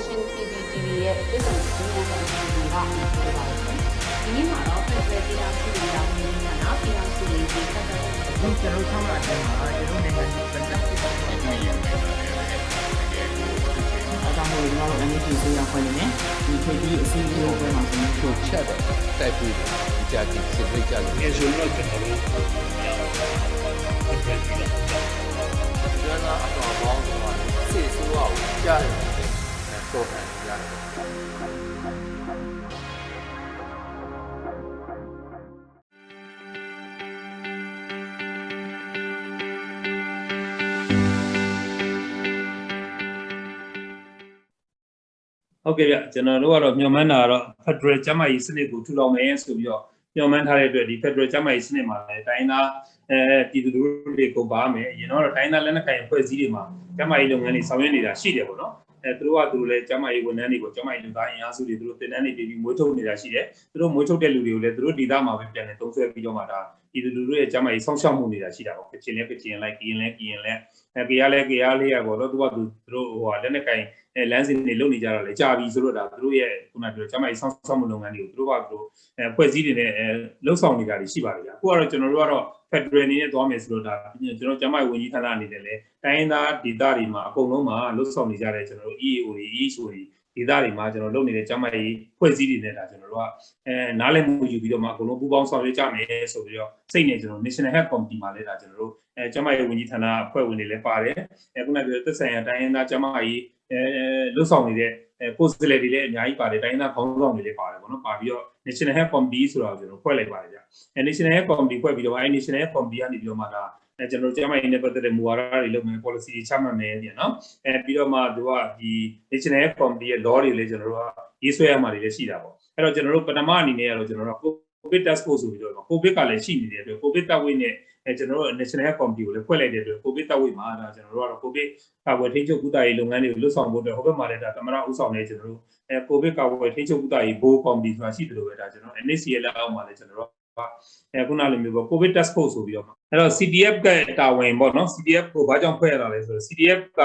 [0.00, 3.76] Nation CPTV ရဲ့ပြည်သူ့စီမံဆောင်ရွက်မှုကပြောပါမယ်။
[4.22, 8.02] ဒီနေ့မှာတော့ Federal ပြည်ထောင်စုပြည်ထောင်စုနိုင်ငံကပြည်ထောင်စုရေးကြီးဆက်သွယ်
[8.40, 11.98] မှုဒီကျွန်တော်ဆောင်းလာတဲ့မှာကျွန်တော်နိုင်ငံကြီးပြန်တက်ပြီးတော့ဒီနေ့ရပါတယ်
[14.22, 16.10] အဲဒါမျိုးကျွန်တော်တို့ NHS ဆေးရဖွဲ့နေတယ်
[16.44, 18.80] ဒီခေတ်ကြီးအစီအစဉ်ပွဲမှာကျွန်တော်တို့ချက်တော့
[19.18, 22.18] တိုက်ပြီးတယ်ဒီကြတိစစ်ဖိတ်ကြလို့အဲဆိုတော့ကျွန်တော်တို့
[24.24, 25.04] ပြန်ပြီးတော့
[26.02, 26.89] ကျွမ်းသာအတော်ပေါင်းတော့စစ်
[30.50, 30.70] ရတယ်
[45.64, 49.82] ဟုတ်ကဲ့ဗျကျွန်တော်တို့ကတော့ညှော်မှန်းတာကတော့ Federal ကျန်းမာရေးစနစ်ကိုထူထောင်မယ်ဆိုပြီးတော့
[50.16, 52.66] ညှော်မှန်းထားတဲ့အတွက်ဒီ Federal ကျန်းမာရေးစနစ်မှာလည်းတိုင်းသား
[53.10, 53.18] အဲ
[53.50, 56.64] ပြည်သူလူထုတွေကိုပါမယ်အရင်တော့တိုင်းသားလက်နက်ကိုင်အဖွဲ့အစည်းတွေမှာ
[56.96, 58.72] ကျန်းမာရေးလုပ်ငန်းတွေဆောင်ရွက်နေတာရှိတယ်ပေါ့နော်
[59.04, 66.60] အဲသူတို့ကသူတို့လည်းကျန်းမာရေးဝန်ထမ်းတွေကိုကျန်းမာရေးလူသားအင်အားစုတွေသူတို့တင်တန်းနေပြီးပြီးမွေးထုတ်နေတာရှိတယ်သူတို့မွေးထုတ်တဲ့လူတွေကိုလည်းသူတို့ဒေသမှာပဲပြန်လည်သုံးစွဲပြီးတော့မှဒါ
[66.92, 70.60] ပြည်သူလူထုရဲ့ကျန်းမာရေးစောင့်ရှောက်မှုနေတာရှိတာပေါ့ကချင်လည်းကချင်လိုက်ကရင်လည်းကရင်လည်း
[70.96, 73.84] အဲကရလည်းကရလေးရပေါ့နော်သူကသူတို့ဟိုဟာလက်နက်ကိုင်
[74.16, 78.86] အဲလမ်းစဉ်တွေလုပ်နေကြတာလေကြာပြီဆိုတော့ဒါသူတို့ရဲ့ခုနပြောကျမကြီးဆောင်းဆောင်းမှုလုပ်ငန်းတွေကိုသူတို့ကသူတို့
[79.18, 80.06] အဲဖွဲ့စည်းတွေနဲ့အဲ
[80.46, 83.94] လှုပ်ဆောင်နေတာတွေရှိပါတယ်ဗျာအခုကတော့ကျွန်တော်တို့ကတော့ Federal အနေနဲ့သွားမယ်ဆိုတော့ဒါ
[84.38, 90.00] ကျွန်တော်ကျမကြီးဝန်ကြီးဌာနအနေနဲ့လည်းတိုင်းရင်းသားဒေသတွေမှာအကုန်လုံးမှာလှုပ်ဆောင်နေကြတဲ့ကျွန်တော်တို့ EAO တွေ ESO တွေ
[90.36, 93.26] ဒေသတွေမှာကျွန်တော်လုပ်နေတဲ့ကျမကြီးဖွဲ့စည်းတွေနဲ့ဒါကျွန်တော်တို့က
[93.66, 101.16] အဲနားလည်မှုယူပြီးတော့မှအကုန်လုံးပူးပေါင်းဆောင်ရွက်ကြမယ်ဆိုပြီးတော့စိတ်နဲ့ကျွန်တော် National Health Committee မှာလည်းဒါကျွန်တော်တို့အဲကျမကြီးဝန်ကြီးဌာနအဖွဲ့ဝင်တွေလည်းပါတယ်
[101.54, 103.40] အဲခုနပြောသက်ဆိုင်ရာတိုင်းရင်းသားကျမကြီး
[103.72, 103.80] အဲ
[104.34, 110.58] လွတ်ဆောင်နေတဲ့အဲကိုယ်စားလှယ်တွေလည်းအများကြီးပါတယ်တိုင်းသားခေါင်းဆောင်တွေလည်းပါတယ်ပေါ့နော်ပါပြီးတော့ National Health Committee ဆိုတာကိုကျွန်တော်ဖွဲ့လိုက်ပါတယ်ဗျ
[110.94, 113.62] အဲ National Health Committee ဖွဲ့ပြီးတော့အဲ National Health Committee ကနေပြီးတော့မှဒါ
[114.00, 117.32] အဲကျွန်တော်တို့ကျန်းမာရေးနဲ့ပတ်သက်တဲ့မူဝါဒတွေလုပ်မယ် policy တွေချမှတ်မယ်ပြန်နော်
[117.66, 118.92] အဲပြီးတော့မှသူကဒီ
[119.30, 127.74] National Health Committee ရဲ့ law တွေလည်းကျွန်တော်တို့ကရေးဆွဲရမှာတွေလည်းရှိတာပေါ့အဲ့တော့ကျွန်တော်တို့ပထမအနေနဲ့ကတော့ကျွန်တော်တို့ COVID task force ဆိုပြီးတော့ COVID ကလည်းရှိနေတဲ့အတွက် COVID တပ်ဝိနဲ့
[128.06, 131.68] အဲကျွန်တော်တို့ National Health Committee ကိုလည်းဖွဲ့လိုက်တဲ့အတွက် COVID တပ်ဝိမှာဒါကျွန်တော်တို့ကတော့ COVID
[132.06, 140.39] ကာကွယ်ထိန်းချုပ်ကုသရေးလုပ်ငန်းတွေကိုလွတ်ဆောင်ဖို့အတွက်ဟိုဘက်မှာလည်းဒါသမရဥဆောင်နေကျွန်တော်တို့အဲကိုဗစ်ကာကွယ်ထိန်းချုပ်ကုသရေးဘိုးကော်မတီဆိုတာရှိတယ်လို့ပဲဒါကျွန်တော် NCA လက်အောက်မှာလည်းကျွန်တော်တို့
[141.14, 143.88] အဲခုနလိုမျိုးပေါ့ COVID task force ဆိုပြီးတော့အဲ့တော့ CDF က
[144.18, 147.00] တာဝန်ပေါ့နော် CDF ကိုဘာကြောင့်ဖွဲ့ရတာလဲဆိုတော့ CDF က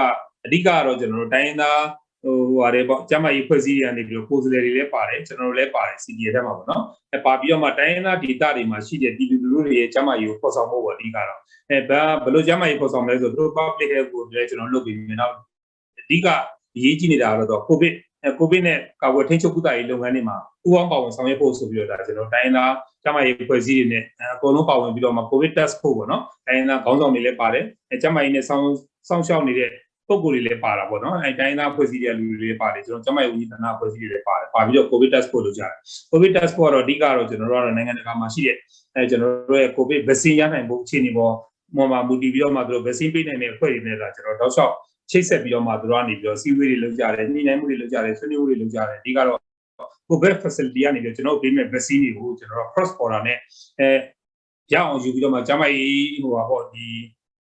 [0.45, 1.81] အဓိကတော့ကျွန်တော်တို့တိုင်းရင်းသား
[2.23, 6.83] ဟိုဟာတွေပေါ့ကျမကြီးဖွဲ့စည်းရနေပြီးတော့ကိုယ်စားလှယ်တွေလည်းပါတယ်ကျွန်တော်တို့လည်းပါတယ် CDF ထဲမှာပေါ့နော်
[7.13, 11.39] အဲပါပြီးတော့မှတိုင်းရင်းသားဒေသတွေမှာရှိတဲ့ပြည်သူလူထုတွေရဲ့ကျမကြီးကိုဖော်ဆောင်ဖို့ပေါ့အဓိကတော့
[11.69, 15.33] အဲဘာဘယ်လိုကျမကြီးဖော်ဆောင်မလဲဆိုတော့သူတို့ public health ကိုလည်းကျွန်တော်လုပ်ပြီးမယ်နောက်
[15.99, 16.27] အဓိက
[16.75, 17.93] အရေးကြီးနေတာကတော့ COVID
[18.25, 24.03] အဲ COVID နဲ့ကာကွယ်ထိန်းချုပ်ကုသရေးလုပ်ငန်းတွေမှာပူးပေါင်းပါဝင်ဆောင်ရွက်ဖို့ဆိုပြီးတော့ဒါကျွန်တော်တိုင်းသားကျမရေးဖွဲ့စည်းတွေနဲ့
[24.33, 28.67] အကုန်လုံးပါဝင်ပြီးတော့မှ COVID test ဖို့ပေါ့နော်တိုင်းသားခေါင်းဆောင်တွေလည်းပါတယ်အဲကျမရေးနဲ့ဆောင်း
[29.09, 29.69] ဆောင်းရှောက်နေတဲ့
[30.07, 35.73] ပုံကိုယ်တွေလည်းပါတာပေါ့နော်အဲတိုင်းသားဖွဲ့စည်းတဲ့လူတွေလည်းပါတယ်ကျွန်တော်ကျမရေးဝန်ကြီးဌာနဖွဲ့စည်းတွေလည်းပါတယ်ပါပြီးတော့ COVID test ဖို့လုပ်ကြတယ်
[36.11, 38.57] COVID test ဖို့ကတော့အဓိကတော့ကျွန်တော်တို့ကတော့နိုင်ငံတကာမှာရှိတဲ့
[38.95, 41.33] အဲကျွန်တော်တို့ရဲ့ COVID vaccine ရနိုင်ဖို့အခြေအနေပေါ်
[41.91, 44.73] မှာမူတည်ပြီးတော့မှသူတို့ vaccine ပေးနိုင်တဲ့အဖွဲ့တွေနဲ့ဒါကျွန်တော်တောက်လျှောက်
[45.11, 49.39] ချိတ်ဆက်ပြီးတော့မှသူတို့ကနေပြီးတော့စီဝေးတွေလုပ်ကြတယ်ညှိနှိုင်းမှုတွေလုပ်ကြတယ်ဆွေးနွေးမှုတွေလုပ်ကြတယ်အဓိကတော့
[50.09, 53.37] COVID facility ကနေပြီးတော့ကျွန်တော်ပေးမဲ့ vaccine တွေကိုကျွန်တော် cross border နဲ့
[53.79, 53.87] အဲ
[54.73, 56.85] ရအောင်ယူပြီးတော့မှကျမကြီးဟိုပါပေါ့ဒီ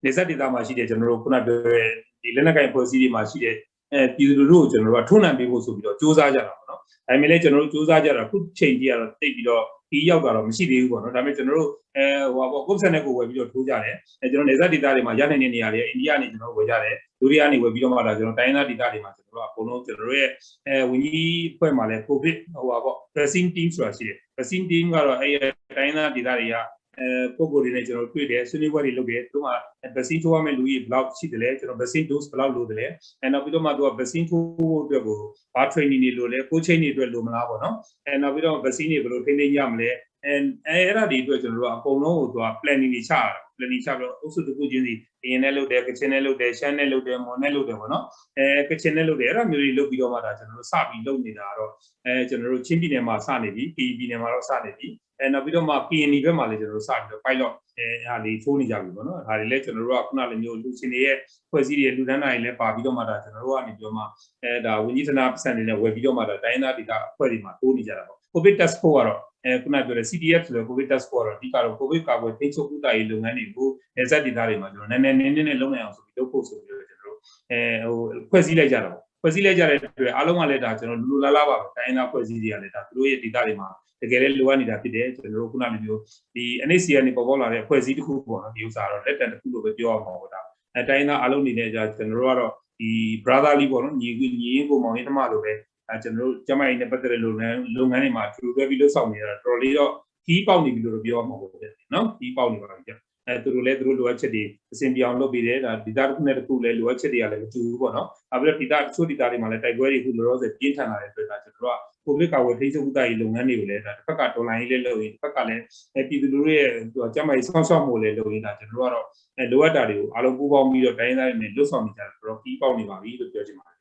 [0.03, 1.89] နေဆက်ဒေသမှာရှိတဲ့ကျွန်တော်တို့ခုနပြောတဲ့
[2.21, 3.55] ဒီလက်နက်ကိုင်ဖွဲ့စည်းတွေမှာရှိတဲ့
[3.93, 12.05] အဲပြည်သူလူထုကိုကျွန်တော်တို့ကထုံးနှံပေးဖို့ဆိုပြီးတော့စူးစမ်းကြတာပေါ့ နော်ဒါပေမဲ့လည်းကျွန်တော်တို့စူးစမ်းကြတာခုချိန်ကြီးကတော့တိတ်ပြီးတော့ဒီရောက်တာတော့မရှိသေးဘူးပေါ့နော်ဒါပေမဲ့ကျွန်တော်တို့အဲ
[12.35, 20.29] ဟိုပါပေါ့ကိုယ်ဆက်နဲ့ကိုယ်ဝယ်ပြီးတော့ထိုးကြတယ်အဲကျွန်တော်နေဆက်ဒေသတွေမှာရနိုင်တဲ့နေရာတွေအိန္ဒိယကနေကျွန်တော်ဝယ်ကြတယ်လူတွေကနေဝယ်ပြီးတော့မှဒါကျွန်တော်တိုင်းသားဒေသတွေမှာကျွန်တော်တို့အကုန်လုံးကျွန်တော်တို့ရဲ့
[20.67, 25.29] အဲဝင်းကြီးဖွဲ့မှာလဲကိုဗစ်ဟိုပါပေါ့ vaccine team ဆိုတာရှိတယ် vaccine team ကတော့အဲ
[25.77, 26.55] တိုင်းသားဒေသတွေက
[26.99, 27.07] အဲ
[27.37, 29.47] ပုံကိုယ်တွေနဲ့ကျွန်တော်တွေ့တယ်ဆွေးနွေးပွဲတွေလုပ်တယ်သူက
[29.95, 32.87] vaccine ထိုးရမယ့်လူကြီးဘယ်လောက်ရှိတယ်လဲကျွန်တော် vaccine dose ဘယ်လောက်လိုတယ်လဲ
[33.21, 35.19] အဲနောက်ပြီးတော့မှသူက vaccine ထိုးဖို့အတွက်ကို
[35.55, 37.75] ဘာ training တွေလိုလဲ coaching တွေအတွက်လိုမလားပေါ့နော်
[38.05, 39.89] အဲနောက်ပြီးတော့ vaccine တွေဘယ်လိုထိန်းသိမ်းရမလဲ
[40.25, 40.35] အဲ
[40.67, 48.03] အဲအဲ့ဒါတွေအတွက်ကျွန်တော်တို့အကုန်လုံးကိုသူက planning တွေချရတာ planning ချပြီးတော့အုပ်စုတစ်ခုချင်းစီအရင်နဲ့လုပ်တယ်ကချင်နဲ့လုပ်တယ်ရှမ်းနဲ့လုပ်တယ်မွန်နဲ့လုပ်တယ်ပေါ့နော်
[48.37, 51.71] အဲကချင်နဲ့လုပ်တယ်အဲ့ဒါမျိုးတွေလုပ်ပြီးတော့မှဒါကျွန်တော်တို့စပြီးလုပ်နေတာတော့
[52.05, 54.87] အဲကျွန်တော်တို့ချင်းပြည်နယ်မှာစနေပြီပြည်ပြည်နယ်မှာတော့စနေပြီ
[55.19, 61.17] အဲနောက်ပြီးတော့မှ PNI ဘက်မှာလည်းကျွန်တော်တို့စပြီးတော့ pilot အဲအားလေးထိုးနေကြပြီပေါ့နော်ဒါတွေလည်းကျွန်တော်တို့ကခုနလိုမျိုးလူချင်းတွေရဲ့
[61.49, 64.03] ဖွဲ့စည်းတွေလူတန်းတိုင်းလည်းပါပြီးတော့မှဒါကျွန်တော်တို့ကနေပြီးတော့မှ
[64.43, 77.17] အဲဒါဝန်ကြီးဌာနပတ်စံတွေနဲ့ဝယ်ပြီးတော့မှဒါတိုင်းသားဒေသအဖွဲ့တွေမှာထိုးနေကြတာပေါ့ COVID test ဖို့ကတော့အဲခုနပြောတဲ့ CDF ဆိုတဲ့ COVID test ဖို့ကတော့အဓိကတော့ COVID ကာကွယ်ထိန်းချုပ်ကုသရေးလုပ်ငန်းတွေကိုနေဆက်ဒေသတွေမှာကျွန်တော်နည်းနည်းနည်းနည်းလုပ်နိုင်အောင်ဆိုပြီးလုပ်ဖို့ဆိုပြီးတော့ကျွန်တော်တို့
[77.51, 77.99] အဲဟို
[78.31, 83.69] ဖွဲ့စည်းလိုက်ကြတာပေါ့ဖွဲ့စည်းလိုက်ကြတဲ့အတွက်အားလုံးကလည်းဒါကျွန်တော်လူလာလာပါပဲတိုင်းသားဖွဲ့စည်းတွေကလည်းဒါသူတို့ရဲ့ဒေသတွေမှာ
[84.01, 86.01] တကယ်လည်းလိုအပ်နေတာဖြစ်တယ်ကျွန်တော်တို့ခုနလိုမျိုး
[86.35, 90.41] ဒီ NHC ကနေပေါ်ပေါက်လာတဲ့ဖွဲ့စည်းတစ်ခုပေါ့နော်ဒီဥစ္စာတော့လက်တံတစ်ခုလို့ပဲပြောရမှာပေါ့ဒါ
[90.75, 92.91] အဲတိုင်းသားအားလုံးအနေနဲ့じゃကျွန်တော်တို့ကတော့ဒီ
[93.25, 95.53] brotherly ပေါ့နော်ညီညီရင်ကိုမောင်ရင်တမလိုပဲ
[95.89, 99.91] အဲကျွန်တော်တို့ကျမကြီးနဲ့ပတ်သက်တဲ့လုပ်ငန်းလုပ်ငန်းတွေမှာထူထူပြီးလှုပ်ဆောင်နေတာတော်တော်လေးတော့
[100.25, 102.93] ခီးပေါက်နေပြီလို့ပြောမှာပေါ့ဗျနော်ခီးပေါက်နေပါပြီဗျ
[103.27, 104.43] အဲသူတို့လည်းသူတို့လိုအပ်ချက်တွေ
[104.73, 115.63] အစဉ်ပြောင်းလုပ်ပြီးတယ်ဒါဒီသားတစ်ခုနဲ့တစ်ခုလည်းလိုအပ်ချက်တွေကလည်းမတူဘူးပေါ့နော်အဲပြီးတော့ဒီသားတချို့ဒီသားတွေမှာလည်းတိုက်ပွဲတွေခုလောလောဆယ်ပြင်းထန်လာတဲ့အတွက်ဒါကျွန်တော်တို့ကကိုဗစ်ကာဝယ်ထိန်းချုပ်မှုတာရေးလုပ်ငန်းတွေကိုလည်းဒါတစ်ဖက်ကတော်လိုင်းလေးလုပ်ရင်တစ်ဖက်ကလည်း
[115.93, 119.05] အဲပြည်သူလူထုရဲ့ဟိုကျမကြီးဆောင်းရှောက်မှုလည်းလုပ်ရင်ဒါကျွန်တော်တို့ကတော့
[119.37, 123.74] အဲလိုအပ်တာတွေကိုအားလုံးပူးပေါင်းပြီးတော့တိုင်းသားတွေနဲ့လွတ်ဆောင်နေကြတယ်ဆိုတော့ပြီးပေါက်နေပါပြီလို့ပြောချင်ပါတယ်